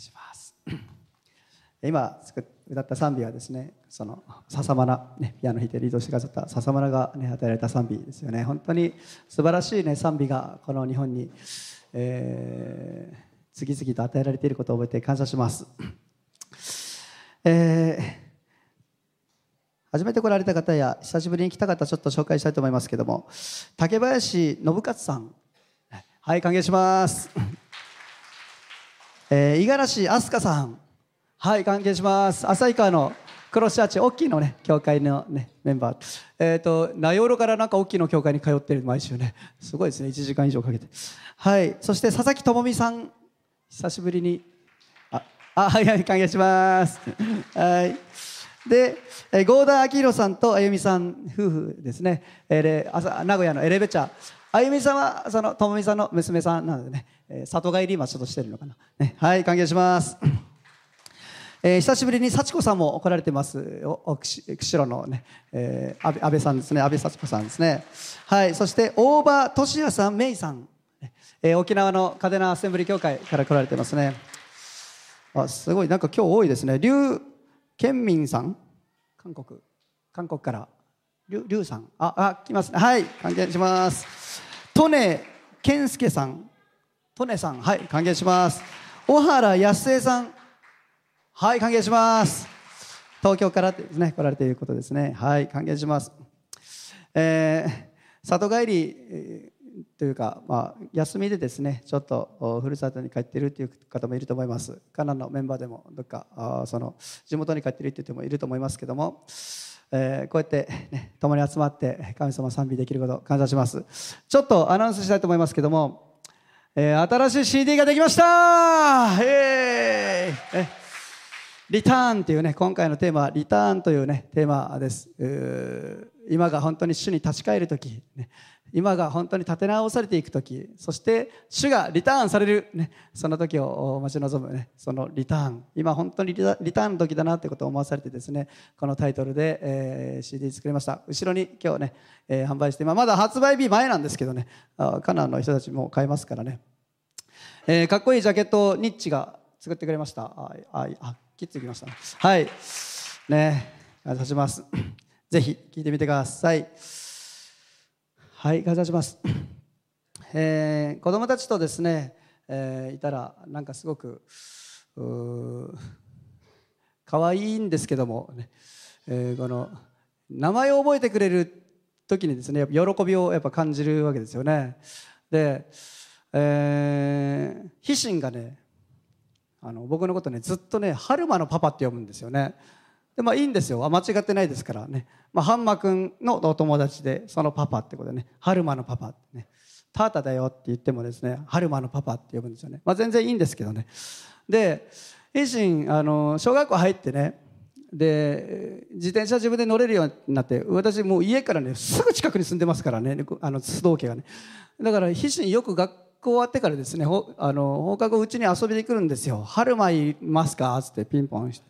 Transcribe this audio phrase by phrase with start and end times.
[0.00, 0.56] します。
[1.82, 2.20] 今
[2.68, 8.44] 歌った賛美はですねその笹村、ね、ピアノ弾いてリードしてくださった笹村が、ね、与えられた賛美ですよね。
[8.44, 8.94] 本当に
[9.28, 11.30] 素晴らしい、ね、賛美がこの日本に、
[11.92, 13.16] えー、
[13.52, 15.66] 次々と与えられていることを覚えて感謝します、
[17.44, 18.30] えー
[19.92, 23.28] 初めて来られた方や久しぶりに来た方ちょっと紹介したいと思いますけども
[23.76, 25.34] 竹林信勝さん。
[26.22, 27.28] はい歓迎します。
[29.32, 30.76] えー、五十嵐飛鳥さん。
[31.38, 32.44] はい関係します。
[32.50, 33.12] 旭川の
[33.52, 36.20] クロスチャーチ大きいのね教会のねメンバー。
[36.40, 39.36] えっ、ー、と名寄からなんか大きいの教会に通ってる毎週ね。
[39.60, 40.08] すごいですね。
[40.08, 40.88] 1時間以上かけて。
[41.36, 41.76] はい。
[41.80, 43.12] そして佐々木智美さん。
[43.68, 44.42] 久しぶりに。
[45.12, 45.22] あ
[45.54, 46.98] あはいはい歓迎します。
[47.54, 47.96] はい。
[48.68, 48.96] で、
[49.30, 51.14] えー、合田明宏さんとあゆみさん。
[51.38, 54.10] 夫婦ですね、えー、名古屋のエレベチャー。
[54.50, 60.16] あゆみさんはそのともみさんの娘さんなのでね、えー、里帰り今ちょっとしてるのかな、ね、はい歓迎します、
[61.62, 66.80] えー、久しぶりに幸子さんも来られてますお釧路のね、えー、安倍安倍さんですね。
[66.80, 67.84] 安倍幸子さんですね。
[68.26, 70.68] はいそして大場俊也さん芽衣さん、
[71.40, 74.14] えー、沖縄の嘉手納アセンブリ協会から来られてますね。
[75.32, 75.88] あすごい。
[75.88, 76.80] なんか今日多いですね。
[76.80, 77.20] 劉
[77.76, 78.56] 健民さん？
[79.16, 79.60] 韓国。
[80.12, 80.68] 韓国から。
[81.28, 81.88] りゅりゅうさん。
[81.96, 82.78] ああ来ますね。
[82.78, 84.42] はい関係します。
[84.74, 85.22] 利根
[85.62, 86.49] 健介さん。
[87.20, 88.62] 利根さんはい歓迎します。
[89.06, 90.32] 小原康江さん
[91.32, 92.48] はい歓迎します。
[93.20, 95.12] 東京からですね来られていることですね。
[95.12, 96.10] はい歓迎します。
[97.12, 98.96] えー、里帰り、
[99.98, 104.80] というか、まあ、休みでですねちょっとふるさとに帰っているという方もいると思います。
[104.90, 109.26] カナンのメンバーでもどっかあその地元に帰っているという人もいると思いますけども
[109.92, 113.84] えー、こうやって、ね、共に集まって神様賛美できること感謝します。
[114.28, 116.09] ちょっとアナウンスしたいと思いますけども、
[116.76, 119.20] えー、新しい CD ができました。
[119.20, 120.66] えー、
[121.68, 125.10] リターンっていうね今回のテーマはリターンというねテーマです。
[126.28, 128.28] 今が本当に主に立ち返る時、ね、
[128.72, 135.64] 今が本当に立て直されていく時そして主がリターンされる、ね、その時を待ち望む、ね、そのリターン。
[135.74, 138.48] 今本当にリターンの時だなということを思わされてですね
[138.78, 141.02] このタイトルで、えー、CD 作りました。
[141.06, 141.94] 後ろに今日ね、
[142.28, 144.46] えー、販売して、ま、まだ発売日前なんですけどね
[145.02, 146.60] カナンの人たちも買えますからね、
[147.66, 150.22] えー、かっこいいジャケットをニッチが作ってくれました。
[150.22, 151.86] あああ切ってきました
[152.18, 152.48] はい。
[153.28, 153.72] ね
[154.04, 154.64] 感謝します。
[155.30, 157.09] ぜひ聞いてみてください。
[158.42, 159.18] はい感謝します、
[160.32, 162.14] えー、子供たちとですね、
[162.48, 164.22] えー、いたらなんかすごく
[167.04, 168.48] 可愛いんですけども、ね
[169.06, 169.68] えー、この
[170.30, 171.64] 名前を覚えてくれる
[172.08, 174.78] 時にですね喜びをやっぱ感じるわけですよね。
[175.30, 175.66] で、
[176.32, 178.58] えー、ヒシンがね
[179.60, 182.54] あの僕のことねずっとね春馬のパパって呼ぶんですよね。
[183.16, 183.88] でまあいいんですよ。
[183.88, 189.48] 間違ってないですからね、まあ、ハンマ君のお友達でそのパパってことでね春馬のパパってね。
[189.92, 193.86] タータだよって言ってもですね春馬のパパって呼ぶんですよね、まあ、全然いいんですけどね。
[194.48, 194.88] で
[195.34, 197.40] 維新あの小学校入ってね
[197.92, 203.24] で自転車自分で乗れるようになって私もう家からねすぐ近くに住んでますからね。
[203.40, 204.24] あの須藤家がね。
[204.80, 211.66] だから必死によく学校終わってからですねあの放課後うちに遊びに来るんですよ「春馬いますか?」っつってピンポンして。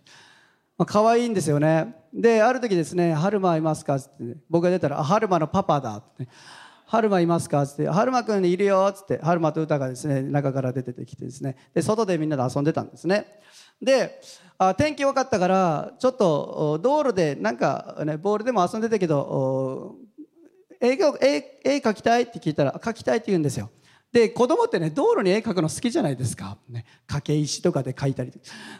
[0.80, 6.26] まあ、可愛いんですよねである時ですね「春馬いますか?」っつって、僕が出たら「春馬のパパだ」って、
[6.86, 13.26] 春馬いますか?」っつって「春馬くんいるよ」っつって春馬と歌がですね中から出てきてですねで外でみんなで遊んでたんですね
[13.82, 14.22] で
[14.56, 19.96] あ天気良かったからちょっと道路でなんか、ね、ボールでも遊んでたけど
[20.80, 23.68] 絵絵絵描きたいって聞いたら描きたいって言うんですよ
[24.12, 28.32] で子供ってね道路に絵描くの好きじゃないですか、ね、掛け石とかで描いたり。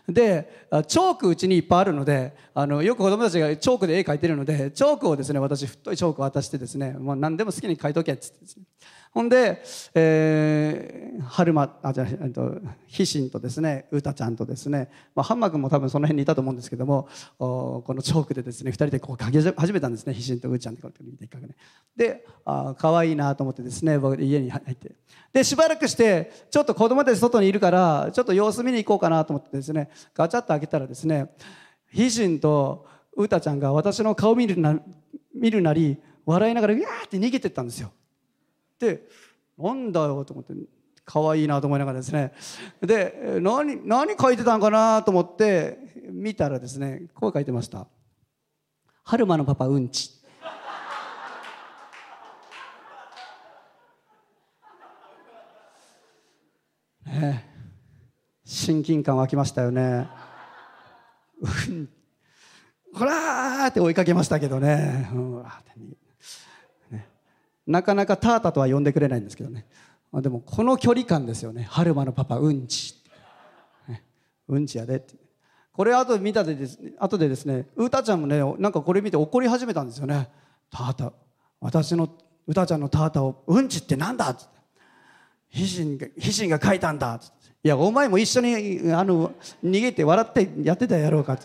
[0.08, 8.64] でチョークうちにいっぱいあるのであのよく子供たちがチョークで絵描いてるのでチョークをですね私太いチョークを渡してですねもう何でも好きに描いとけっつってですね。
[9.12, 9.60] ほんで、
[9.94, 17.08] えー、春馬あじゃあと飛信とですね歌ちゃんとですね、まあ、ハンマ君も多分その辺にいたと思うんですけども
[17.40, 21.56] おこのチョークでですね2人でこう描き始めたんですね飛信とうーちゃんってこうやってね。
[21.96, 24.93] であ可愛いなと思ってですね僕家に入って。
[25.32, 31.34] でしばらくしてちょっと子供たち外にいるからちょっと様子見に行こうかなと思ってですねガチャッと開けたらですね
[31.93, 32.87] 飛信と
[33.17, 34.79] 歌ちゃんが私の顔見るな
[35.34, 37.90] 見るなり笑いながらギャーって逃げてったんですよ。
[38.81, 39.06] で
[39.59, 40.55] なんだよと思って
[41.05, 42.32] 可愛いなと思いながらですね。
[42.81, 45.79] で何何書いてたんかなと思って
[46.11, 47.87] 見たらですねこう書いてました
[49.05, 50.19] 「春馬のパパうんち」
[57.06, 57.47] ね
[58.44, 60.09] 親近感湧きましたよね。
[62.93, 65.43] ほらーって追いかけましたけどね,、うん。
[65.43, 65.49] ね
[67.70, 69.67] なかなかタータとは呼んでくれないんですけどね。
[70.12, 71.69] でもこの距離感ですよね。
[71.70, 72.94] 春馬のパパうんち、
[74.49, 75.14] うんちやでって。
[75.72, 80.28] これ後で見たでですね後でですねうたちゃんもねなんかこれ見て怒り始めたんですよね。
[80.70, 81.12] タータ
[81.61, 82.08] 私の
[82.46, 84.43] うたちゃんのタータをうんちってなんだって。
[85.49, 87.26] ヒシンがヒシンが書いたんだって。
[87.62, 89.32] いやお前も一緒にあの
[89.62, 91.44] 逃げて笑ってやってたやろうかって。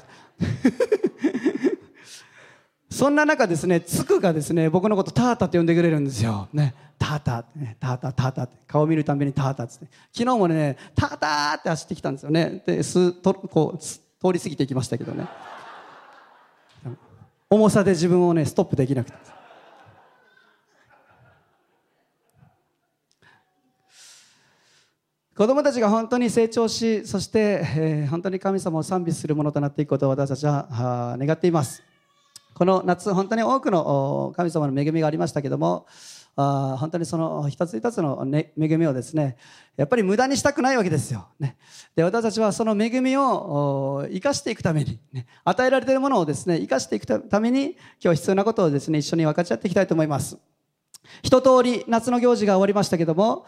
[2.95, 6.47] そんな中ですねつくがですね僕のことタータって呼んでくれるんですよ。
[6.53, 6.73] ね。
[6.97, 8.55] タータねタータタータって。
[8.65, 9.73] 顔見るたびにタータって。
[9.73, 12.63] 昨日もねタータって走ってきたんですよね。
[12.65, 13.99] ですとこう通
[14.31, 15.27] り過ぎていきましたけどね。
[17.49, 19.17] 重さで自分をねストップできなくて。
[25.35, 31.83] 子供たちが本当に成長しそして、えー、本当に神様を賛美するものとなっていくことを私たちは願っています。
[32.55, 35.85] この夏本当に多くの神様の恵みがありましたけども
[36.37, 39.35] あ本当にその一つ一つの、ね、恵みをですね
[39.75, 41.57] やっぱり無駄にしたくないわけですよ、ね、
[41.95, 50.37] で私たちはその恵みを生かしていくために、ね、与えられているものをですね生かしていくために今日必要なことをですね一緒に分かち合っていきたいと思います。
[51.21, 53.45] 一通り夏の行事が終わりましたけども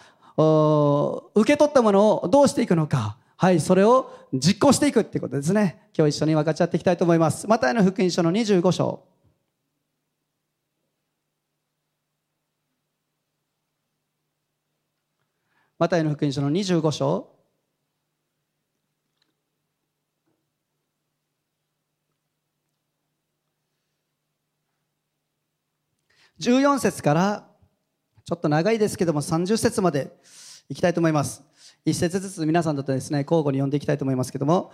[1.33, 3.17] 受け取ったものをどうしていくのか。
[3.39, 5.89] はい、それを実行していくってことですね。
[5.95, 7.47] 今日一緒に分かち合っていきたいと思います。
[7.47, 9.03] マタイの福音書の25章。
[15.77, 17.37] マタイの福音書の25章。
[26.39, 27.47] 14節から
[28.25, 30.11] ちょっと長いですけども30節まで
[30.69, 31.43] いきたいと思います。
[31.87, 34.73] 一節ずつ皆さんだとですね交互に読んでいきたいと思いますけども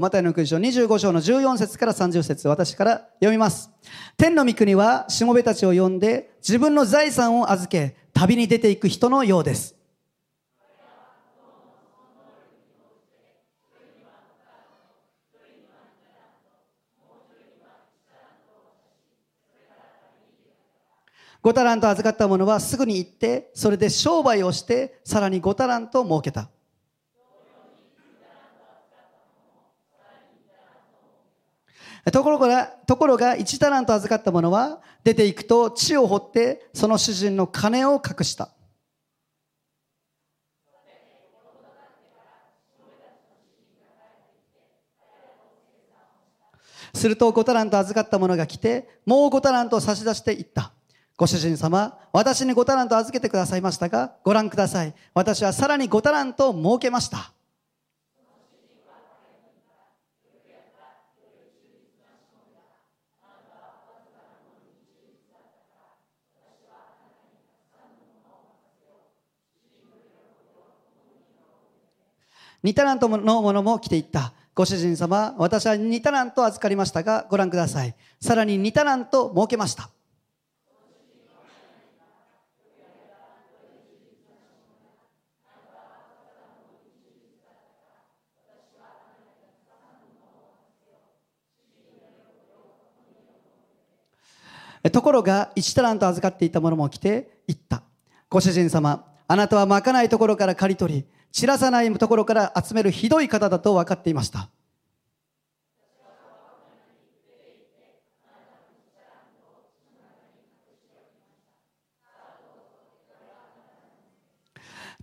[0.00, 3.70] マタイの福音書25章の14節から30節私から読みます。
[4.16, 9.77] 天の御国はしもべたちを呼んで自分の財産を預け旅に出ていく人のようです。
[21.42, 26.50] 5タラント預かった者はすぐに行ってそれで商売をしてさらに5タラント儲けた。
[32.10, 38.50] ところがところが1タラント預かった者は出ていくと地を掘ってその主人の金を隠した。
[46.94, 50.72] すると5タラント預かった者が来てもう5タラントを差し出していった。
[51.18, 54.94] ご主人様、私に5タラント預けてくださいましたが、ご覧ください。
[55.14, 57.32] 私はさらに5タラント儲けました。
[72.62, 74.32] 2タラントのものも来ていった。
[74.54, 77.96] ご主人様、私は2タラント預かりましたが、ご覧ください。
[78.20, 79.90] さらに2タラント儲けました。
[94.90, 97.82] ところが1タラント預かっていた者も来て言った。
[98.28, 104.48] ご主人様あなたはまかないところから刈り取り散らさないところから集めるひどい方だと分かっていました。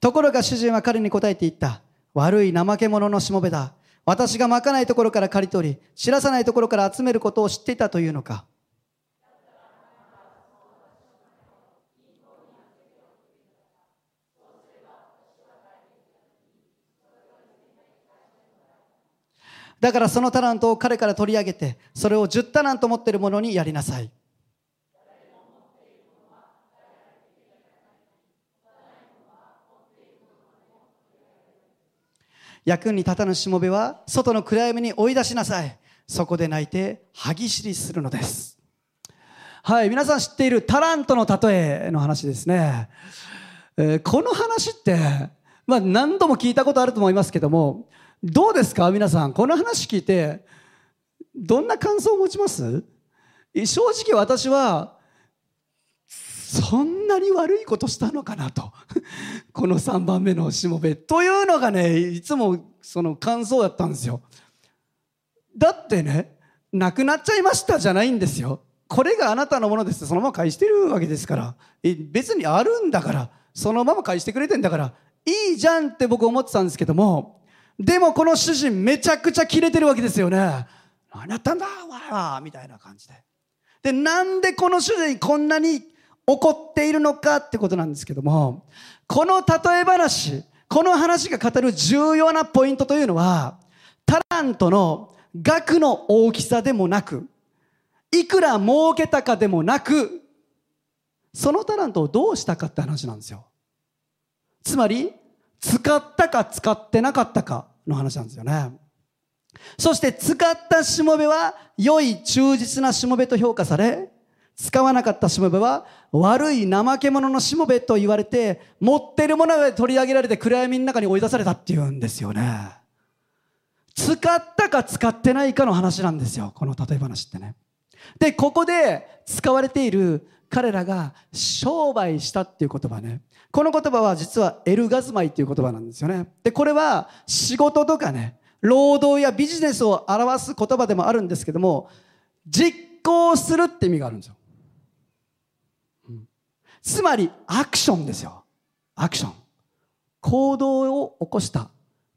[0.02, 1.82] ところが主人は彼に答えて言った。
[2.14, 3.74] 悪い怠け者のしもべだ。
[4.06, 8.46] 私がまかないところから刈り取り散らさないところから集めることを知っていたというのか。
[19.86, 24.10] だからそのタラントを彼から取り上げてそれを10タラント持っている者にやりなさい。
[32.66, 35.78] 役に立たぬしもべは外の暗闇に追い出しなさい。
[36.08, 38.58] そこで泣いて歯ぎしりするのです。
[39.62, 42.90] はい皆さん知っているタラントの例えの話ですね、
[43.78, 44.98] えー、この話って、
[45.68, 47.88] まあ、何度も聞いたことあると思いますけども
[48.28, 48.90] どうですか？
[48.90, 50.44] 皆さんこの話聞いて
[51.36, 52.84] どんな感想を持ちます？
[53.54, 54.98] 正直私は
[56.08, 58.74] そんなに悪いことしたのかなと。
[59.54, 64.24] この3番目のしもべというのがねいつもその感想やったんですよ。
[65.56, 66.40] だってね
[66.74, 68.64] なくなっちゃいましたじゃないんですよ。
[68.88, 70.08] これがあなたのものです。
[70.08, 71.56] そのまま返してるわけですから。
[71.84, 73.30] 別にあるんだから。
[73.54, 74.94] そのまま返してくれてんだから。
[75.26, 77.45] いいじゃんって僕思ってたんですけども
[77.80, 80.66] でもこの主人めちゃくちゃキレてるわけですよね。
[81.14, 83.14] 何やったんだお前はみたいな感じで。
[83.84, 85.82] でなんでこの主人こんなに
[86.26, 88.66] 怒っているのかってことなんですけども
[89.08, 93.60] この例え話この話が語る重要なポイントというのは
[94.06, 97.28] タラントの額の大きさでもなく
[98.12, 100.22] いくら儲けたかでもなく
[101.34, 103.46] そのタラントをどうしたかって話なんですよ。
[104.64, 105.14] つまり
[105.60, 108.72] 使ったか使ってなかったかの話なんですよね。
[109.78, 114.10] そして使ったしもべは良い忠実なしもべと評価され
[114.56, 122.72] 使わなかったしもべは悪い怠け者のしもべと言われて持ってるものが取り上げられて暗闇の中に追い出されたっていうんですよね。
[123.94, 127.56] 使ったか使ってないかの話なんですよこの例え話ってね。
[128.20, 133.22] でここで使われている彼らが商売したっていう言葉ね。
[133.52, 136.28] この言葉は実はエルガズマイっていう言葉なんですよね。
[136.44, 141.90] でこれは仕事とかね労働やビジネスを表す言葉でもあるんですけども
[142.48, 144.36] 実行するって意味があるんですよ。
[146.82, 148.44] つまりアクションですよ。
[148.96, 149.34] アクション。
[150.22, 151.70] 行動を起こした。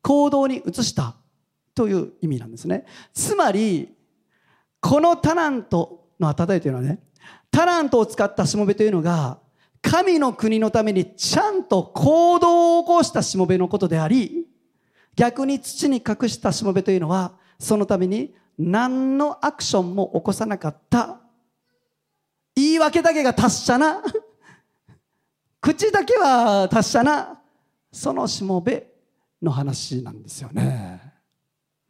[0.03, 1.17] 行動に移した。
[1.75, 2.85] という意味なんですね。
[3.15, 3.95] つまり
[4.81, 7.01] このタラントの例えというのはね
[7.59, 9.41] タラントを使ったしもべというのが
[9.83, 14.47] 神の国のためにちゃんと行動を起こしたしもべのことであり
[15.17, 21.21] 逆に土に隠したしもべというのはそのために何のアクションも起こさなかった。
[22.55, 24.05] 言い訳だけが達者な。
[25.61, 27.41] 口だけは達者な。
[27.91, 28.87] そのしもべ
[29.43, 31.01] の話なんですよね、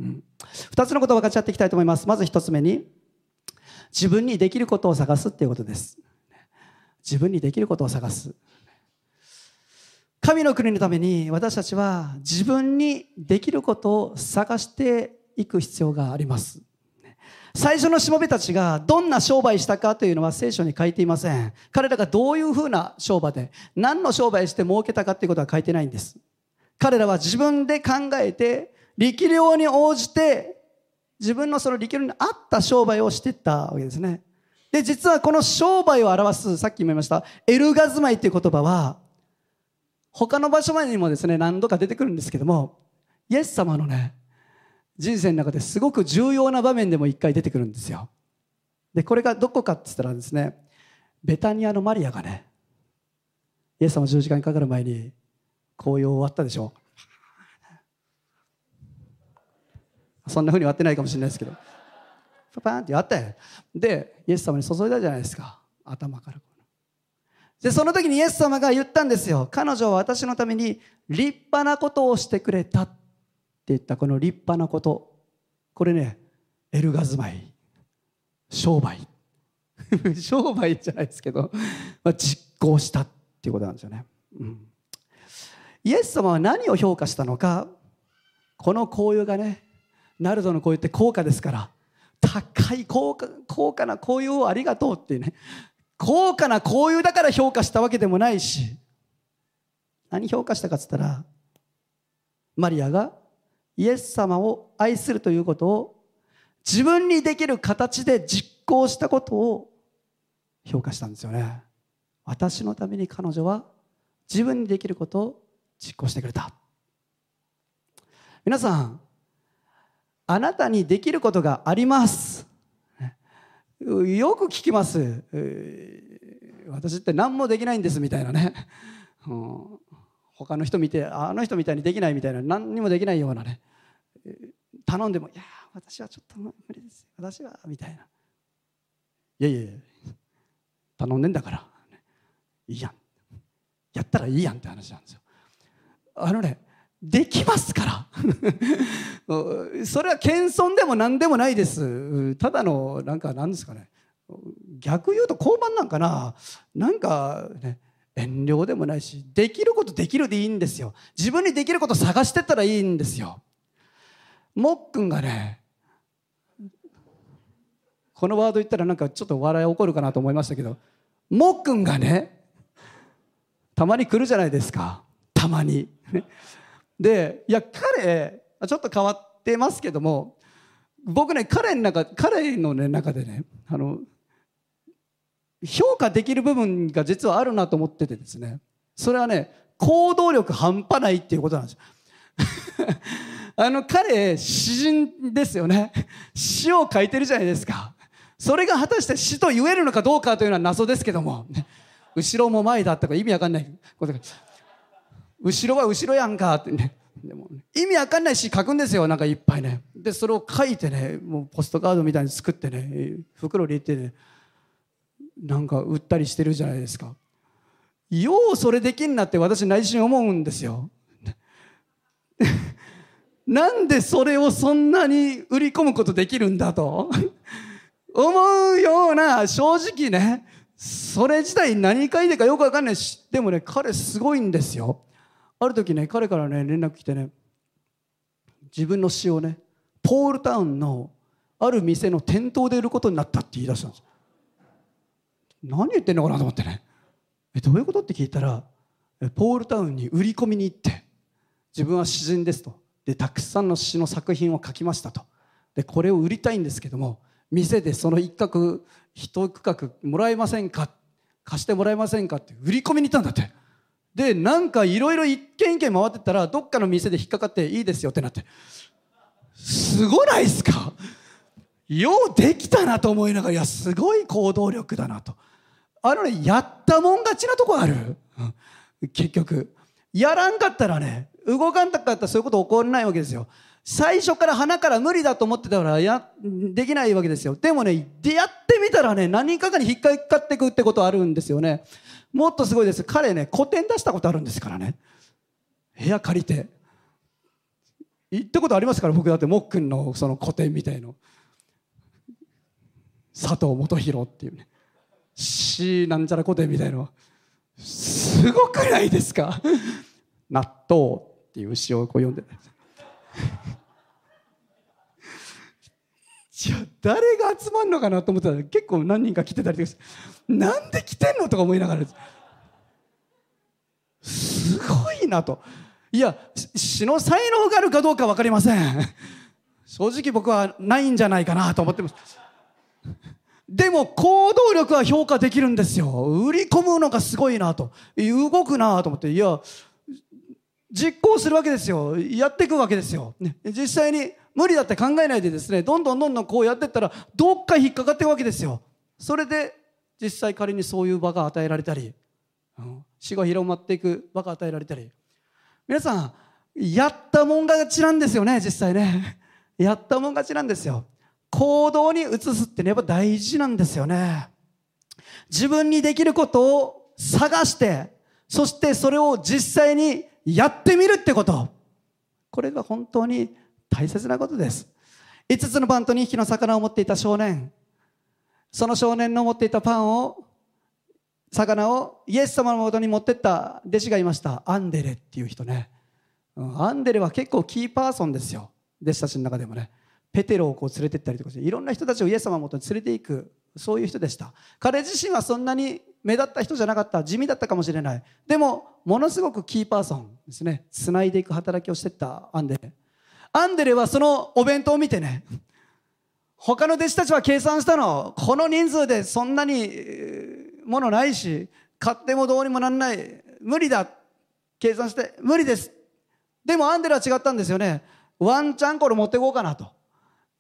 [0.01, 0.23] うん、
[0.71, 2.09] 2つのことを分かち合っていきたいと思います。
[2.09, 2.87] まず1つ目に
[3.93, 5.99] 自分にできることを探すっていうことです。
[7.05, 8.35] 自分にできることを探す。
[10.21, 16.61] 神の国のために私たちは自分にできることを探していく必要があります。
[17.55, 21.53] 最初のしもべたちがどんな商売したかというのは聖書に書いていません。
[21.73, 26.19] 彼らがどういうふうな商売で何の商売して儲けたかということは書いてないんです。
[26.79, 30.58] 彼らは自分で考えて力量に応じて
[31.21, 34.23] 自分のその力量に合った商売をしていったわけですね。
[34.71, 38.99] で実はこの商売を表すさっきも言いましたエルガズマイという言葉は
[40.11, 42.79] 他の場所までにもですね何度か出てくるんですけども
[43.31, 44.15] イエス様のね
[44.99, 48.11] 人生の中ですごく重要な場面でも一回出てくるんですよ。
[48.93, 50.57] でこれがどこかって言ったらですね
[51.25, 52.45] ベタニアのマリアがね
[53.81, 55.13] イエス様十字架にかかる前に
[55.77, 56.75] 紅葉終わったでしょ。
[60.29, 61.53] そんなふうに終わってないかもしれないですけど。
[62.55, 63.35] パパンってやったよ
[63.75, 65.61] でイエス様に注いだじゃないですか。
[65.85, 66.39] 頭から
[67.63, 69.49] でその時にイエス様が言ったんですよ。
[69.51, 72.95] 彼女は私のために立派なことをしてくれたって
[73.69, 73.97] 言った。
[73.97, 75.13] この立派なこと。
[75.75, 76.19] これね
[76.71, 77.53] エルガズマイ。
[78.49, 78.99] 商売。
[80.21, 81.51] 商売じゃないですけど、
[82.05, 83.09] まあ、実行したっ
[83.41, 84.05] ていうことなんですよね、
[84.39, 84.67] うん、
[85.85, 87.69] イエス様は何を評価したのか。
[88.57, 89.68] この紅葉がね
[90.19, 91.71] ナルドの紅葉って高価ですから。
[92.21, 95.35] 高い高価高価な紅葉をありがとうってね。
[95.97, 98.77] 高価な紅葉だから評価したわけでもないし。
[100.11, 101.25] 何評価したかっつったら
[102.57, 103.13] マリアが
[103.77, 106.05] イエス様を愛するということを
[106.67, 109.71] 自分にできる形で実行したことを
[110.65, 111.63] 評価したんですよね。
[112.25, 113.65] 私のために彼女は
[114.31, 115.43] 自分にできることを
[115.79, 116.53] 実行してくれた。
[118.45, 119.01] 皆さん
[120.31, 122.47] あなたにできることがあります。
[123.81, 125.25] よく聞きます、
[126.69, 128.53] 私って何もできないんですみたいなね、
[129.27, 129.81] うん、
[130.35, 133.61] 他の人見てあの人みたいにできないみたいな何にもできないようなね。
[134.85, 135.43] 頼んでも「いや
[135.73, 137.07] 私はちょっと無理です。
[137.17, 138.05] 私は」みたいな
[139.41, 139.71] 「いやいやいや。
[140.99, 141.67] 頼んでんだから、
[142.67, 142.93] いいやん。
[143.95, 145.21] やったらいいやん」って話なんですよ。
[146.17, 146.68] あのね
[147.03, 148.09] できますから。
[149.87, 152.35] それは謙遜でも何でもないです。
[152.37, 153.89] ただのなんか何ですかね。
[154.79, 156.35] 逆言うと交番なんかな。
[156.75, 157.79] なんかね
[158.17, 160.93] 遠慮でもないしできることできるでいいんですよ。
[161.17, 163.43] 自分にできること探してったらいいんですよ。
[164.57, 165.61] もっくんがね
[168.13, 170.77] このワード言ったらなんかちょっと笑い起こるかなと思いましたけど
[171.31, 172.43] もっくんがね
[173.77, 175.05] たまに来るじゃないですか。
[175.33, 175.89] たまに。
[176.99, 180.37] でいや彼ちょっと変わってますけども
[181.05, 183.99] 僕ね彼の中彼の、ね、中でねあの
[185.65, 188.61] 評価できる部分が実はあるなと思っててですね
[188.95, 191.73] それはね行動力半端ないっていうことなんです。
[191.75, 191.79] よ
[193.57, 195.93] あの彼詩人ですよね。
[196.35, 197.95] 詩を書いてるじゃないですか。
[198.39, 201.47] それが果たして詩と言えるのかどうかというのは謎ですけども、
[202.15, 203.67] 後ろも前だったか意味わかんない
[203.99, 204.13] こと
[205.41, 206.97] 後ろは後ろやんかってね。
[207.25, 209.83] でも、意味わかんない詩書くんですよなんかいっぱいね。
[209.95, 214.15] でそれを書いてねもうポストカードみたいに作ってね袋に入れてね
[215.43, 217.15] なんか売ったりしてるじゃないですか。
[218.11, 220.91] ようそれできんなって私内心思うんですよ。
[223.47, 227.11] なんでそれをそんなに売り込むことできるんだと？
[228.15, 230.45] 思うような正直ね
[230.77, 235.03] それ自体何書いてかよくわかんないしでもね彼すごいんですよ。
[235.61, 237.31] ある時ね彼からね連絡来てね
[238.77, 239.59] 自分の詩をね
[240.03, 241.11] ポールタウンの
[241.59, 244.03] ある店の店頭で売ることになったって言い出したんです。
[245.63, 246.83] 何言ってんのかなと思ってね。
[247.55, 248.63] えどういうことって聞いたら
[249.35, 251.05] ポールタウンに売り込みに行って
[251.77, 252.81] 自分は詩人ですと。
[253.05, 255.23] でたくさんの詩の作品を書きましたと。
[255.75, 258.81] でこれを売りたいんですけども店でその一角
[259.15, 260.91] 一区画もらえませんか
[261.43, 263.59] 貸してもらえませんかって売り込みに行ったんだって。
[264.19, 268.45] でなんかいろいろ一軒一軒回ってったらどっかの店で引っかかっていいですよってなって。
[269.55, 270.93] すごないっすか？
[271.89, 275.37] ようできたなと思いながらいやすごい行動力だなと。
[276.03, 278.17] あのねやったもん勝ちなとこある、
[279.01, 279.73] うん、結局。
[280.13, 283.47] やらんかったらね動かんかったらそういうこと起こらないわけですよ。
[283.91, 287.57] 最初から鼻から無理だと思ってたからやできないわけですよ。
[287.57, 291.85] でもねでやってみたらね何かかに引っかかってくってことあるんですよね。
[292.31, 293.03] もっとすごいです。
[293.03, 294.95] 彼ね個展出したことあるんですからね。
[295.99, 296.69] 部屋借りて。
[298.31, 301.15] 行ったことありますから僕だってもっくんのその個展みたいの。
[303.33, 304.69] 佐藤元弘っていうね。
[305.35, 307.09] しなんちゃら個展みたいの。
[307.79, 309.63] すごくないですか？
[310.51, 310.61] 納
[310.91, 312.45] 豆っていう詩をこう読んで。
[316.73, 319.91] ゃあ誰が集まるのかなと思ったら結構何人か来てたりとか
[320.49, 322.03] なんで来てんのとか思いながら
[324.21, 324.79] す。
[324.79, 325.63] ごいなと。
[326.11, 328.99] いや詩の才能があるかどうか分かりません。
[329.87, 332.15] 正直僕はないんじゃないかなと思ってます。
[333.69, 336.11] でも行動力は評価できるんですよ。
[336.25, 337.93] 売り込むのがすごいなと。
[338.17, 339.31] 動くなと思って。
[339.31, 339.61] いや
[340.91, 342.19] 実行するわけですよ。
[342.19, 348.83] やっていくわけですよ、ね、実際に無理だって考えないでですねどんどんどんどんこうやっていったらどっか引っかかっていくわけですよ。
[349.19, 349.75] それで
[350.21, 352.13] 実際仮にそういう場が与えられたり、
[352.79, 355.11] うん、死が広まっていく場が与えられたり。
[355.87, 356.33] 皆さん
[356.75, 359.39] やったもん勝ちなんですよね実際ね。
[359.79, 361.05] やったもん勝ちなんですよ。
[361.51, 364.49] 行動に移すってねやっぱ大事なんですよね。
[365.51, 368.13] 自分にできることを探して
[368.49, 371.69] そしてそれを実際にやってみるってこと。
[372.51, 373.55] これが本当に
[373.89, 374.89] 大切なことです。
[375.49, 377.73] 5つのパンと2匹の魚を持っていた少年。
[378.71, 380.45] その少年の持っていたパンを
[381.51, 384.63] 魚をイエス様のもとに持ってった弟子がいました。
[384.67, 385.89] アンデレっていう人ね、
[386.57, 388.71] アンデレは結構キーパーソンですよ。
[389.03, 389.91] 弟子たちの中でもね。
[390.33, 394.53] ペテロをこう連れてったりとかしていろんな人たちをイエス様のもとに連れていくそういう人でした。
[394.79, 397.25] 彼自身はそんなに目立った人じゃなかった。
[397.25, 398.23] 地味だったかもしれない。
[398.47, 400.85] でもものすごくキーパーソンですね。
[400.91, 402.93] つないでいく働きをしてったアンデレ。
[403.53, 405.43] アンデレはそのお弁当を見てね
[406.57, 408.35] 他の弟子たちは計算したの。
[408.37, 409.91] この人数でそんなに
[410.85, 413.45] ものないし買ってもどうにもなんない。
[413.61, 414.09] 無理だ。
[414.81, 415.93] 計算して無理です。
[416.65, 418.03] でもアンデレは違ったんですよね。
[418.39, 419.87] ワンチャンこれ持っていこうかなと。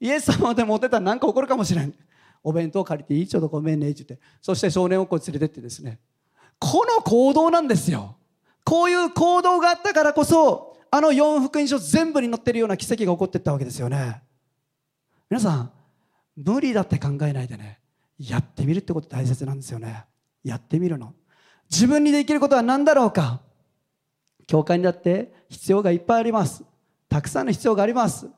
[0.00, 1.92] イエス様で持ってたら何か起こるかもしれん。
[2.44, 4.24] お弁当借りていいちょっとごめんねって言って。
[4.40, 5.98] そして少年をこう連れてってですね。
[6.60, 8.16] この行動なんですよ。
[8.64, 14.22] こういう行動があったからこそあの4福音書全部に載ってるような奇跡が起こっていったわけですよね。
[15.30, 15.72] 皆さん
[16.36, 17.80] 無理だって考えないでね。
[18.18, 20.04] やってみるってこと大切なんですよね。
[20.42, 21.14] やってみるの。
[21.70, 23.40] 自分にできることは何だろうか。
[24.46, 26.64] 教会にだって必要がいっぱいあります。
[27.08, 28.28] たくさんの必要があります。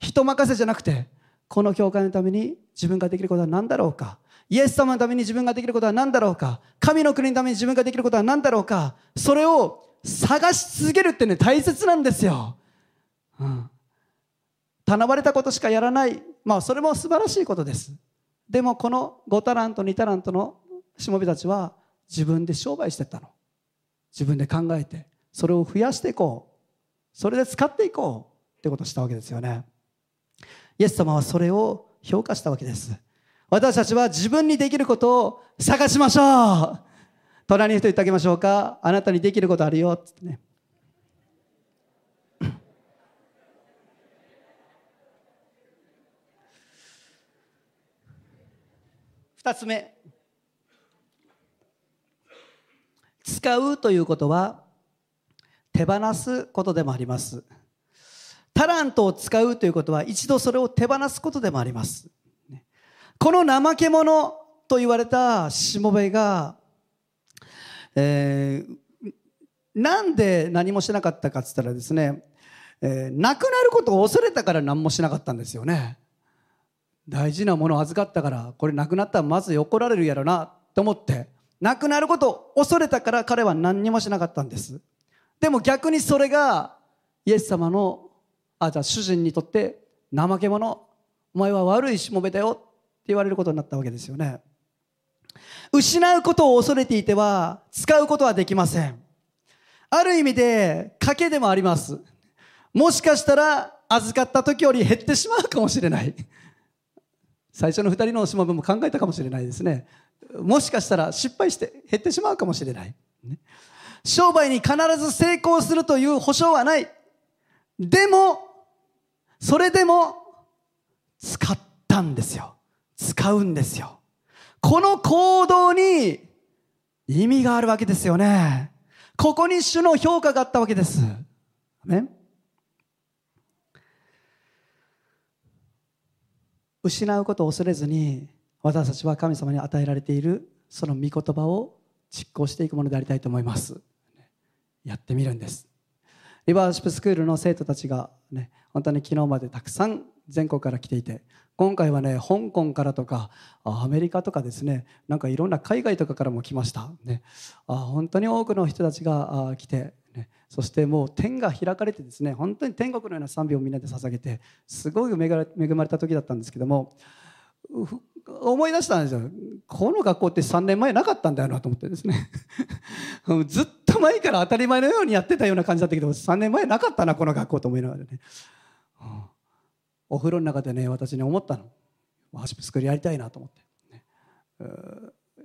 [0.00, 1.08] 人任せじゃなくて
[1.48, 4.18] この教会のために自分ができることは何だろうか。
[4.50, 6.60] イエス様のために自分ができることは何だろうか。
[6.80, 8.94] 神の国のために自分ができることは何だろうか。
[9.16, 12.56] それを探し続けるってね大切なんですよ、
[13.38, 13.70] うん、
[14.84, 16.22] 頼まれたことしかやらない。
[16.44, 17.92] まあそれも素晴らしいことです。
[18.48, 20.56] でもこの5タラント2タラントの
[20.96, 21.74] しもべたちは
[22.08, 23.28] 自分で商売してったの。
[24.10, 26.58] 自分で考えてそれを増やしていこう。
[27.12, 29.64] それで使っていこうってことをしたわけですよね。
[30.78, 32.98] イエス様はそれを評価したわけです。
[33.50, 36.22] 私たちは自分にできることを探しましょ
[36.62, 36.87] う。
[37.48, 38.78] 隣の人言ってあげましょうか。
[38.82, 39.92] あなたにできることあるよ。
[39.92, 40.38] ってね。
[49.38, 49.96] 二つ目。
[53.24, 54.62] 使うということは
[55.72, 57.42] 手放すことでもあります。
[58.52, 62.10] タラントを使うということは一度それを手放すことでもあります。
[63.18, 64.34] この怠け者
[64.68, 66.58] と言われたしもべが、
[68.00, 69.12] えー、
[69.74, 72.22] なんで何もしなかったかっつったらですね、
[72.80, 75.98] えー、亡くなることを恐れたから何もしなかったんですよね。
[77.08, 81.28] 大事なものを預かったからこれなくなったらまず怒られるやろなと思って
[81.60, 84.80] 亡くなることを恐れたから彼は何にもしなかったんです。
[85.40, 86.76] でも逆にそれが
[87.24, 88.10] イエス様の
[88.60, 89.80] あじゃあ主人にとって
[90.14, 90.86] 怠け者
[91.34, 92.62] お前は悪いしもべだよって
[93.08, 94.40] 言われることになったわけですよね。
[95.72, 99.00] 失うことを恐れていては使うことはできません。
[99.90, 101.98] ある意味で賭けでもあります。
[102.74, 106.14] もしかしたら預かった時より減ってしまうかもしれない。
[107.52, 109.86] 最初の2人のしもべも考えたかもしれないですね。
[110.38, 112.94] もしかしたら失敗して減ってしまうかもしれない、
[114.04, 116.88] 商売に必ず成功するという保証はない。
[117.78, 118.40] でも
[119.40, 120.16] それでも
[121.18, 122.54] 使ったんですよ。
[122.96, 123.97] 使うんですよ。
[124.60, 126.20] この行動に
[127.06, 128.72] 意味があるわけですよね。
[129.16, 131.00] ここに主の評価があったわけです。
[131.84, 132.08] ね。
[136.82, 138.28] 失うことを恐れずに
[138.62, 141.76] 私たちは神様に与えられているその御言葉を
[142.10, 143.80] 実行していくものでありたいと思います。
[144.84, 145.68] やってみるんです。
[146.46, 151.22] リバーシップスクールの生徒たちがね本当に昨日までたくさん全国から来ていて
[151.58, 153.30] 今回はね香港からとか
[153.64, 156.88] アメリカとかですねなんかいろんな海外とかからも来ました。
[157.04, 157.20] ね。
[157.66, 165.28] あ本当に多くの人たちが来て、ね、そしてもう天が開かれてですね本当に天国のような賛美をみんなで捧げてすごい恵
[165.74, 166.92] まれた時だったんですけども
[168.40, 169.22] 思い出したんですよ。
[169.66, 172.30] この学校って3年前なかったんだよなと思ってですね。
[173.48, 178.06] ずっと前から当たり前のようにやってたような感じだったけど3年前なかったなこの学校と思いながらね、
[180.08, 181.70] お風呂の中でね私に思ったの。
[182.32, 184.02] ワーシップスクールやりたいなと思って、ね、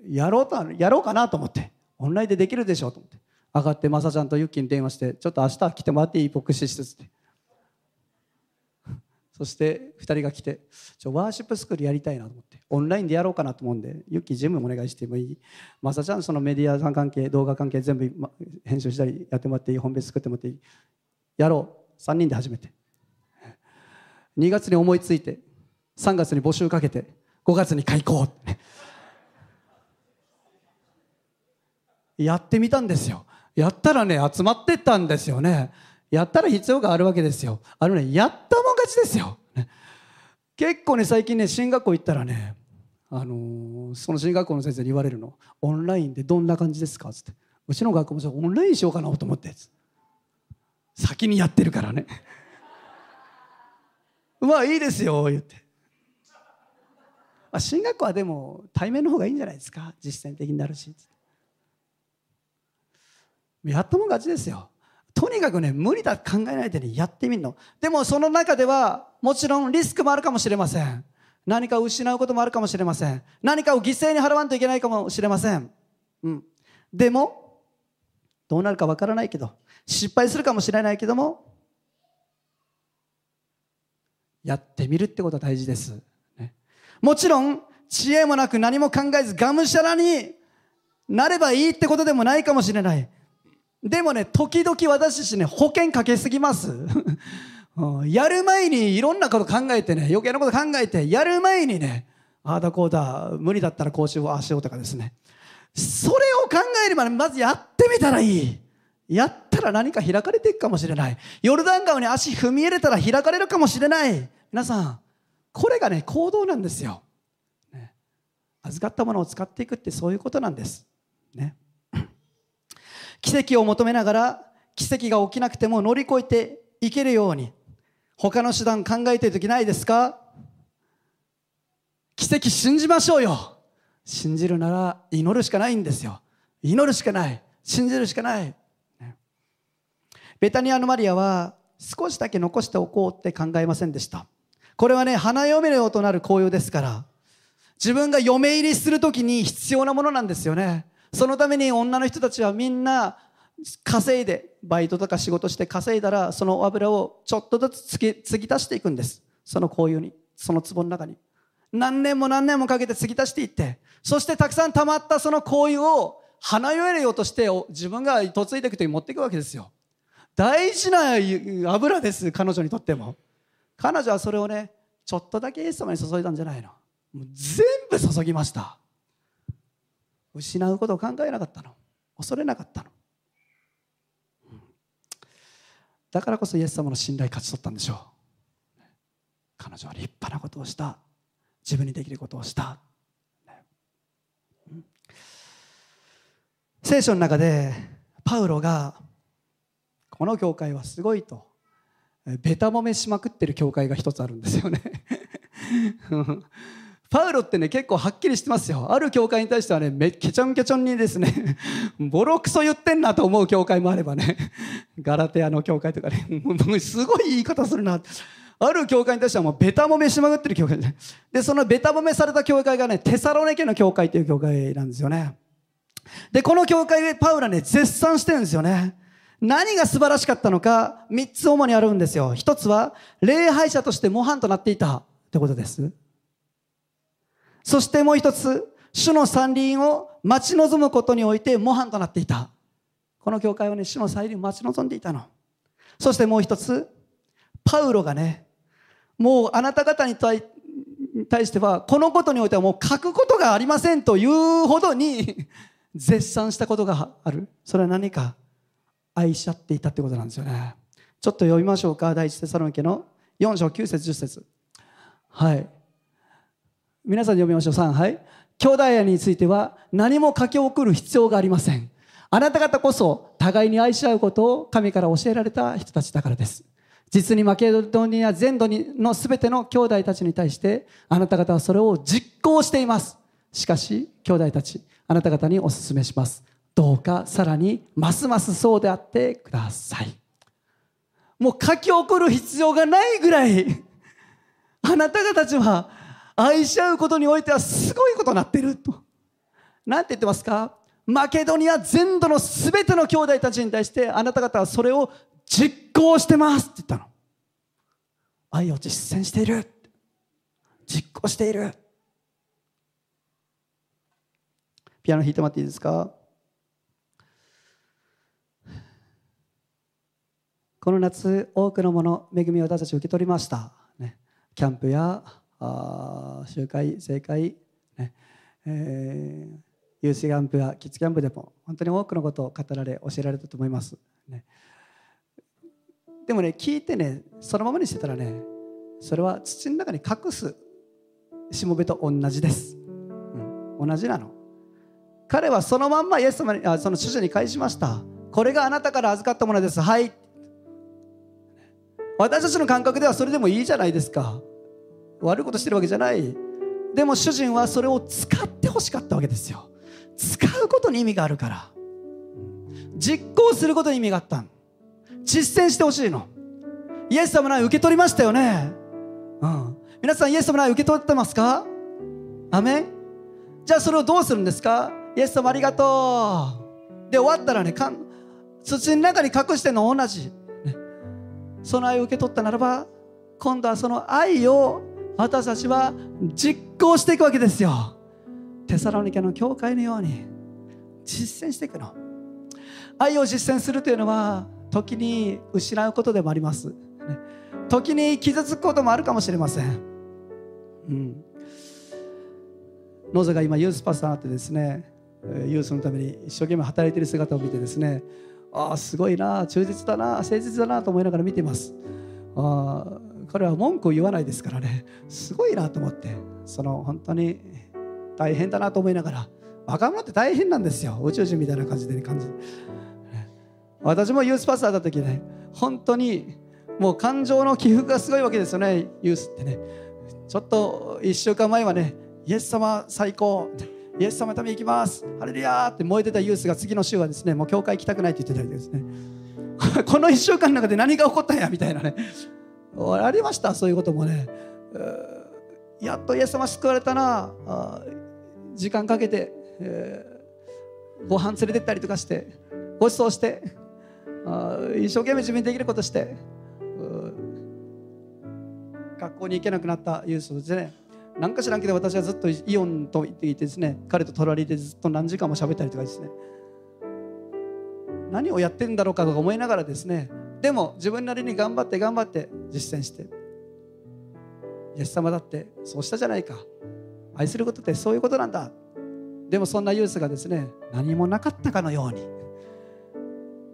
[0.09, 1.71] やろうとやろうかなと思って。
[1.97, 3.17] オンラインでできるでしょうと思って。
[3.53, 7.11] 上がってまさちゃんとユッキーに電話してちょっと明日来てもらっていい牧師施設って。
[9.31, 10.59] そして2人が来て
[10.97, 12.61] ちょワーシップスクールやりたいなと思って。
[12.69, 15.37] オンラインでやろうかなと思うんでユッキー全部お願いしてもいい？
[15.81, 18.11] まさちゃんそのメディアさん関係動画関係全部
[18.65, 19.77] 編集したりやってもらっていい？
[19.77, 20.59] 本別作ってもらっていい？
[21.37, 22.01] やろう。
[22.01, 22.73] 3人で始めて。
[24.37, 25.39] 2月に思いついて
[25.97, 27.05] 3月に募集かけて
[27.45, 28.27] 5月に開校
[32.17, 33.25] やってみたんですよ。
[33.55, 35.71] やったらね集まってったんですよね。
[36.09, 37.59] やったら必要があるわけですよ。
[37.79, 39.67] あのねやったもん勝ちですよ、ね、
[40.55, 42.55] 結構ね最近ね進学校行ったらね
[43.09, 47.33] あのー、その進学校の先生に言われるの「オンラインでどんな感じですか?」っつって
[47.67, 49.53] 「うちの学校もオンラインしようかなと思って」
[50.95, 52.05] 先にやってるからね。
[54.45, 55.63] まあいいですよ言って、
[57.51, 59.93] あ、進学校はでも対面の方がいいんじゃないですか？
[59.99, 60.93] 実践的になるし。
[63.63, 64.69] やったもん勝ちですよ。
[65.13, 67.55] とにかくね無理だ考えないでねやってみるの。
[67.79, 71.05] でもその中ではもちろんリスクもあるかもしれません。
[71.45, 73.21] 何かを失うこともあるかもしれません。
[73.41, 75.69] 何かを犠牲に払わんといけないかもしれません、
[76.23, 76.43] うん、
[76.93, 77.59] でも
[78.47, 79.51] どうなるかわからないけど
[79.85, 81.52] 失敗するかもしれないけども
[84.43, 85.93] やってみるってことは大事です、
[86.37, 86.53] ね、
[87.01, 90.31] もちろん知恵もなく何も考えずがむしゃらに
[91.07, 93.09] なればいいってことでもないかもしれない
[93.83, 96.71] でもね、時々私たちね、保険かけすぎます。
[98.05, 102.07] やる前にいろんなこと考えてね、余計なこと考えて、やる前にね、
[102.43, 105.13] ああだこうだ、無理だったらこうしよう、ああしようとかですね。
[105.75, 108.57] それを考えれば、ね、まずやってみたらいい。
[109.09, 111.17] やっら何か開かれていくかもしれない。
[111.41, 114.29] ヨルダン川に足踏み入れたら開かれるかもしれない。
[114.51, 114.99] 皆さん、
[115.51, 117.03] これがね、行動なんですよ。
[117.73, 117.93] ね、
[118.61, 120.85] 預かったものを使っていくってそういうことなんです。
[121.33, 121.55] ね。
[123.21, 124.45] 奇跡を求めながら
[124.75, 127.53] 奇跡が起きなくても乗り越えていけるように
[128.17, 130.19] 他の手段考えてる時ないですか？
[132.15, 133.57] 奇跡信じましょうよ
[134.05, 136.21] 信じるなら祈るしかないんですよ
[136.61, 138.53] 祈るしかない信じるしかない
[140.43, 144.27] ベタニアのマリアは少しだけ残しておこうって考えませんでした。
[144.75, 147.05] これはね花嫁よとなる紅葉ですから
[147.79, 150.85] 自分が嫁入りする時に必要なものなんですよね。
[151.13, 153.17] そのために女の人たちはみんな
[153.85, 159.23] 稼いでバイトとか仕事して稼いだらその油をちょっとずつ継ぎ足していくんです。
[159.45, 161.15] その紅葉にその壺の中に。
[161.71, 169.71] 何年も何年もかけて継ぎ足していってそしてたくさん溜まったその紅葉を花よえようとして自分が嫁いでいくとに持っていくわけですよ。
[170.35, 171.15] 大事な
[171.73, 173.15] 油です彼女にとっても。
[173.77, 174.71] 彼女はそれをね
[175.05, 176.69] ちょっとだけイエス様に注いだんじゃないの。
[177.13, 178.77] もう全部注ぎました。
[180.33, 181.75] 失うことを考えなかったの。
[182.17, 182.89] 恐れなかったの。
[186.11, 187.97] だからこそイエス様の信頼勝ち取ったんでしょう。
[189.57, 190.97] 彼女は立派なことをした。
[191.63, 192.77] 自分にできることをした、
[196.83, 197.73] 聖書の中で
[198.25, 198.95] パウロが
[200.15, 201.47] この教会はすごいと。
[202.41, 204.79] ベタ褒めしまくってる教会が一つあるんですよね。
[207.09, 208.91] パウロってね結構はっきりしてますよ。
[208.91, 211.57] ある教会に対してはねめケチョンケチョンにですね
[211.99, 214.37] ボロクソ言ってんなと思う教会もあればね
[215.01, 216.27] ガラテアの教会とかね。
[216.79, 217.99] すごい言い方するな。
[218.59, 220.77] ある教会に対してはもうベタ褒めしまぐってる教会。
[220.77, 220.95] で
[221.31, 225.35] でそのベタ褒めされた教会がねテサロネ家の教会という教会なんですよね。
[226.31, 229.02] でこの教会でパウロはね絶賛してるんですよね。
[229.41, 235.91] 何が素晴らしかったのか3つ主にあるんですよ1つは礼拝者として模範となっていたってことです
[237.63, 242.49] そしてもう一つ、主の山林を待ち望むことにおいて模範となっていた。
[243.19, 245.23] この教会はね、主の山林を待ち望んでいたの。
[245.97, 246.87] そしてもう一つ、
[247.63, 248.45] パウロがね、
[249.17, 250.41] もうあなた方に対
[251.45, 255.47] しては、このことにおいてはもう書くことがありませんというほどに
[255.95, 257.47] 絶賛したことがある。
[257.63, 258.35] それは何か
[259.15, 260.75] 愛し合っていたってことなんですよね。
[261.21, 262.13] ちょっと読みましょうか。
[262.13, 263.05] 第一テサロニケの
[263.39, 264.45] 4章9節10節。
[265.29, 265.67] はい。
[267.05, 267.73] 皆さんで読みましょう。
[267.73, 268.19] 3はい。
[268.57, 271.89] 兄弟愛については何も書き送る必要がありません。
[272.29, 276.63] あなた方こそ互いに愛し合うことを神から教えられた人たちだからです。
[277.09, 283.17] 実にマケドニア全土のすべての兄弟たちに対してあなた方はそれを実行しています。
[283.51, 286.43] しかし兄弟たちあなた方にお勧めします。
[286.75, 290.17] どうかさらにますますそうであってください
[291.39, 293.65] もう書き送る必要がないぐらい
[294.81, 295.89] あなた方たちは
[296.35, 299.03] 愛し合うことにおいてはすごいことになってると。
[299.85, 300.75] なんて言ってますか？
[301.05, 305.11] マケドニア全土のすべての兄弟たちに対してあなた方はそれを
[305.45, 307.11] 実行してますって言ったの。
[308.49, 309.69] 愛を実践している。
[310.87, 311.73] 実行している。
[315.03, 316.11] ピアノ弾いてもらっていいですか？
[320.83, 324.17] この夏多くのもの恵みを私たち受け取りました、ね、
[324.53, 325.23] キャンプや
[325.57, 327.55] あ集会正会、
[327.97, 328.11] ね。
[328.65, 329.57] えー、
[330.01, 334.43] ユースキャンプやキッズキャンプでも本当に多くのことを語られ教えられたと思います、ね、
[336.27, 338.41] でもね聞いてねそのままにしてたらね
[338.99, 340.53] それは土の中に隠す
[341.49, 344.31] しもべと同じです、うん、同じなの。
[345.29, 348.01] 彼はそのまんまイエス様にあその主者に返しました。
[348.33, 349.79] これがあなたから預かったものです。
[349.79, 350.11] はい。
[352.17, 354.39] 私たちの感覚ではそれでもいいじゃないですか。
[355.21, 356.35] 悪いことしてるわけじゃない。
[356.93, 359.69] でも主人はそれを使ってほしかったわけですよ。
[360.15, 361.69] 使うことに意味があるから。
[362.97, 364.43] 実行することに意味があった
[365.23, 366.27] 実践してほしいの。
[367.09, 368.71] イエス様の愛受け取りましたよね。
[369.41, 369.77] うん。
[370.01, 371.65] 皆さんイエス様の愛受け取ってますか？
[372.51, 372.85] アメン？
[373.65, 374.91] じゃあそれをどうするんですか？
[375.15, 376.47] イエス様ありがと
[377.07, 377.11] う。
[377.11, 377.97] で終わったらねかん
[378.63, 380.31] 土の中に隠してるの同じ、
[381.63, 382.85] その愛を受け取ったならば
[383.39, 384.81] 今度はその愛を
[385.17, 385.93] 私たちは
[386.33, 387.95] 実行していくわけですよ。
[388.67, 390.25] テサロニケの教会のように
[391.03, 391.93] 実践していくの。
[392.97, 396.73] 愛を実践するというのは時に失うことでもあります、
[397.69, 399.79] 時に傷つくこともあるかもしれません、
[400.89, 401.23] うん、
[403.13, 404.91] ノゼが今ユースパスターになってですね
[405.47, 408.03] ユースのために一生懸命働いている姿を見てですね
[408.53, 411.73] ああすごいな忠実だな誠実だなと思いながら見ています。
[412.35, 412.85] あ
[413.31, 414.85] 彼は文句を言わないですからね。
[415.09, 417.39] すごいなと思ってその本当に
[418.15, 419.29] 大変だなと思いながら
[419.65, 420.99] 若者って大変なんですよ。
[421.03, 422.27] 宇宙人みたいな感じでね感じ
[423.81, 425.21] 私もユースパスターだった時ね
[425.53, 426.37] 本当に
[426.79, 429.57] もう感情の起伏がすごいわけですよねユースってね。
[430.27, 433.49] ちょっと1週間前はねイエス様最高
[433.99, 435.05] イエス様のために行きます。
[435.19, 435.71] ハレルヤー。
[435.71, 438.83] って燃えてたユースが次の週はですねもう教会行きたくないって言ってたりですね。
[439.85, 441.49] この1週間の中で何が起こったんや？
[441.49, 441.95] みたいなね。
[442.77, 444.27] ありましたそういうこともね。
[445.79, 447.31] やっとイエス様救われたな。
[448.55, 452.27] 時間かけて、えー、ご飯連れてったりとかして
[452.79, 453.41] ご馳走して
[454.77, 456.15] 一生懸命自分にできることして
[458.99, 460.82] 学校に行けなくなったユースですね。
[461.19, 466.09] 何か知らんけど私はずっとイオンと言っていてですね彼と隣でずっと何時間も喋ったりとかですね。
[468.11, 473.07] 何をやってんだろうかとか思いながらですねでも自分なりに頑張って頑張って実践して
[474.77, 476.35] イエス様だってそうしたじゃないか。
[477.15, 478.51] 愛することってそういうことなんだ。
[479.29, 482.07] でもそんなユースがですね何もなかったかのように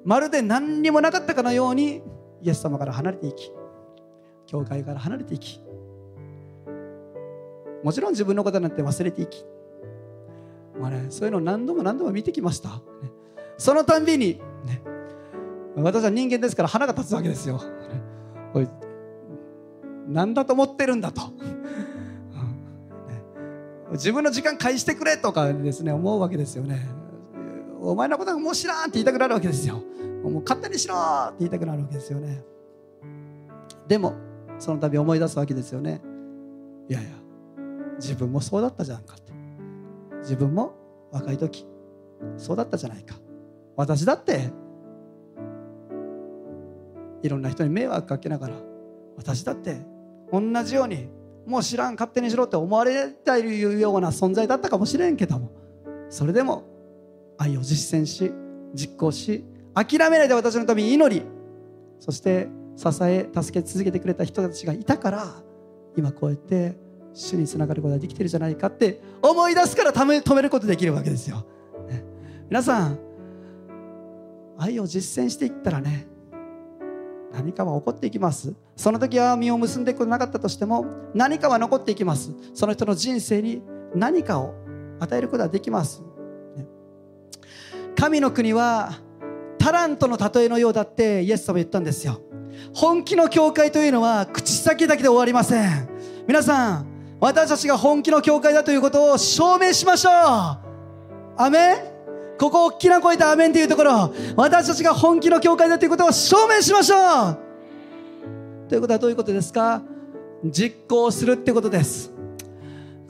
[0.04, 2.02] まるで何にもなかったかのように
[2.42, 3.52] イエス様から離れていき
[4.46, 5.62] 教会から離れていき
[7.84, 9.46] もちろん自分のことなんて忘れていき、
[10.80, 12.76] まあね、そういうのを何度も何度も見てきました、ね、
[13.58, 14.82] そのたんびに、ね、
[15.76, 18.68] 私は人間ですから腹が立つわけですよ、ね、
[20.08, 21.22] 何だと思ってるんだと、
[23.92, 26.88] 自分の時間返してくれとかですね思うわけですよね。
[27.82, 29.82] お前のことはもう知らんって言いたくなるわけですよ。
[30.22, 32.44] もう勝手にしろって言いたくなるわけですよね。
[33.88, 34.14] でも
[34.60, 36.02] その度思い出すわけですよね。
[36.90, 37.10] いやいや。
[38.00, 39.32] 自分もそうだったじゃんかって
[40.22, 40.74] 自分も
[41.12, 41.66] 若い時
[42.38, 43.16] そうだったじゃないか。
[43.76, 44.52] 私だって
[47.22, 48.56] いろんな人に迷惑かけながら
[49.16, 49.78] 私だって
[50.32, 51.08] 同じように
[51.46, 55.52] もう知らん勝手にしろって思われたいような存在だったかもしれんけども
[56.10, 56.66] それでも
[57.38, 58.32] 愛を実践し
[58.74, 61.26] 実行し諦めないで私のために祈り
[62.00, 65.26] そして支え助け続けてくれた人たちがいたから
[65.96, 66.76] 今こうやって
[67.14, 71.46] 主につながることができてるじゃないかって思い出すから止めることできるわけですよ。
[71.88, 72.04] ね、
[72.50, 73.00] 皆さん
[74.58, 76.08] 愛を実践していったらね
[77.32, 78.54] 何かは起こっていきます。
[78.76, 82.32] その時は実を結んでいくこなかったとしても何かは残っていきます。
[82.54, 83.62] その人の人生に
[83.96, 84.54] 何かを
[85.00, 86.02] 与えることができます、
[86.56, 86.68] ね、
[87.96, 88.92] 神の国は
[89.58, 92.22] タラントの例えのようだってイエス様言ったんですよ。
[92.74, 95.90] 本気の教会というのは口先だけで終わりません。
[96.28, 96.89] 皆さん
[97.20, 100.14] 私たちが本気の教会だということを証明しましょう。
[101.38, 101.78] アメン。
[102.40, 104.14] ここ大きな声でアメンというところ。
[104.38, 107.38] 私たちが本気の教会だということを証明しましょう。
[108.70, 109.82] ということはどういうことですか？
[110.46, 112.12] 実行するってことです。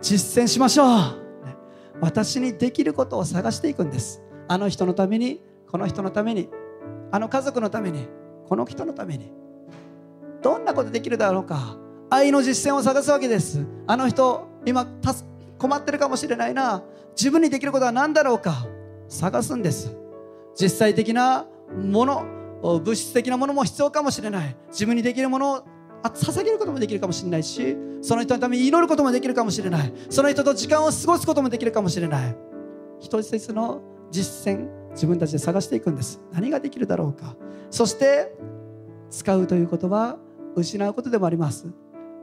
[0.02, 0.90] 実践しましょう。
[2.02, 4.24] 私にできることを探していくんです。
[4.48, 6.50] あの人のためにこの人のために
[7.12, 8.08] あの家族のために
[8.48, 9.32] この人のために。
[10.42, 11.78] どんなことできるだろうか。
[12.10, 13.64] 愛の実践を探すわけです。
[13.90, 14.86] あの人今
[15.58, 16.84] 困ってるかもしれないな。
[17.18, 18.68] 自分にできることは何だろうか。
[19.08, 19.98] 探すんです。
[20.56, 22.24] 実際的なもの
[22.62, 24.56] 物質的なものも必要かもしれない。
[24.68, 25.64] 自分にできるものを
[26.04, 29.92] 捧げることもできるかもしれないしその人のために祈ることもできるかもしれない。
[30.12, 32.38] その人と時間を過ごすこともできるかもしれない。
[33.00, 36.22] 一つ一つの実践自分たちで探していくんです。
[36.32, 37.36] 何ができるだろうか。
[37.72, 38.38] そして
[39.10, 40.20] 使うということは
[40.56, 41.74] 失うことでもあります。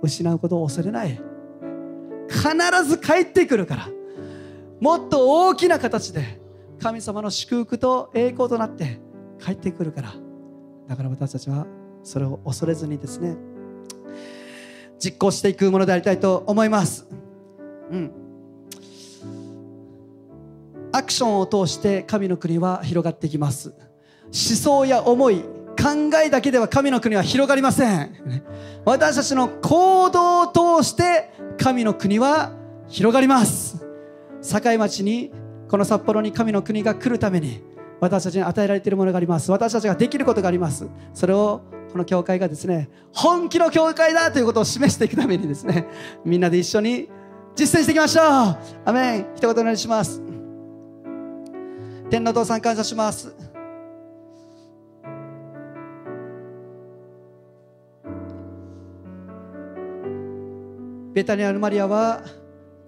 [0.01, 1.21] 失うことを恐れない。
[2.29, 3.89] 必ず帰ってくるから。
[4.81, 6.39] もっと大きな形で
[6.81, 9.01] 神様の祝福と栄光となって
[9.43, 10.13] 帰ってくるから。
[10.87, 11.67] だから私たちは
[12.03, 13.37] それを恐れずにですね
[14.99, 17.07] 実行していくものでありたいと思います。
[17.91, 18.11] うん。
[20.93, 23.75] アクションを通して神の国は広がっていきます。
[24.27, 25.45] 思想や思い
[25.77, 28.43] 考えだけでは神の国は広がりません。
[28.85, 30.47] 私たちの行動を
[30.81, 32.53] 通して神の国は
[32.89, 33.85] 広がります。
[34.43, 35.33] 境町に
[35.69, 37.63] この札幌に神の国が来るために
[38.01, 39.51] 私たちに与えられているものがあります。
[39.51, 40.89] 私たちができることがあります。
[41.15, 41.63] それを
[41.93, 45.87] この教会がですね本気の教会だということを示していくためにですね
[46.25, 47.09] みんなで一緒に
[47.55, 48.25] 実践していきましょう。
[48.85, 49.27] アメン。
[49.35, 50.21] 一言お願いします。
[52.11, 53.35] 天のお父さん感謝します。
[61.17, 62.21] ベタニアのマリアは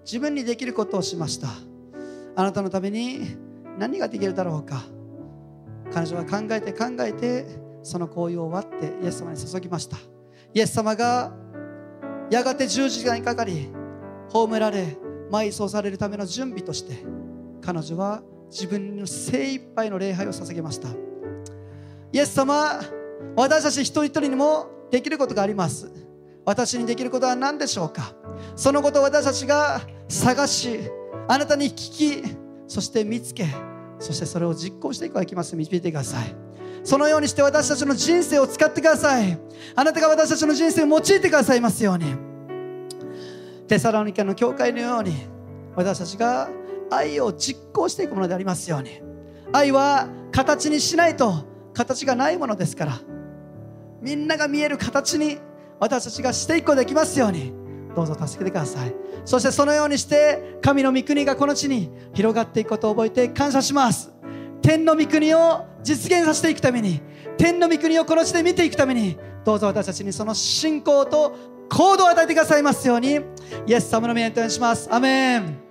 [0.05, 1.47] 自分にできることをしました。
[2.35, 3.35] あなたのために
[3.79, 4.83] 何ができるだろうか。
[5.91, 7.47] 彼女は考えて考えて
[7.81, 9.97] その行為を終わってイエス様に注ぎました。
[10.53, 11.33] イエス様が
[12.29, 13.67] やがて10時間にかかり
[14.31, 14.95] 葬られ
[15.31, 17.03] 埋葬されるための準備として
[17.61, 18.21] 彼女は
[18.51, 20.89] 自分の精一杯の礼拝を捧げました。
[22.11, 22.79] イエス様
[23.35, 25.91] 私たち一人一人にもできることがあります。
[26.45, 28.18] 私にできることは何でしょうか。
[28.55, 30.79] そのことを私たちが探し
[31.27, 32.23] あなたに聞き
[32.67, 33.45] そして見つけ
[33.99, 35.55] そしてそれを実行していくわけます。
[35.55, 36.35] 導いてください。
[36.83, 39.37] そのようにして私たちの人生を使ってください。
[39.75, 42.15] あなたが私たちの人生を用いてくださいますように。
[43.67, 45.13] テサロニカの教会のように
[45.75, 46.49] 私たちが
[46.89, 49.01] 愛を実行していくものでありますように。
[49.51, 52.99] 愛は形にしないと形がないものですから。
[54.01, 55.39] みんなが見える形に
[55.79, 57.58] 私たちがしていくことできますように。
[58.05, 58.93] どうぞ助けてください。
[59.25, 64.11] そしてそのようにして神の御国がこの地に広がっていくことを覚えて感謝します。
[64.61, 67.01] 天の御国を実現させていくために
[67.37, 71.35] 天の御国をこの地で見ていくためにどうぞ私たちにその信仰と
[71.69, 73.19] 行動を与えてくださいますように。
[73.67, 74.87] イエス様の名にします。
[74.91, 75.68] アメン。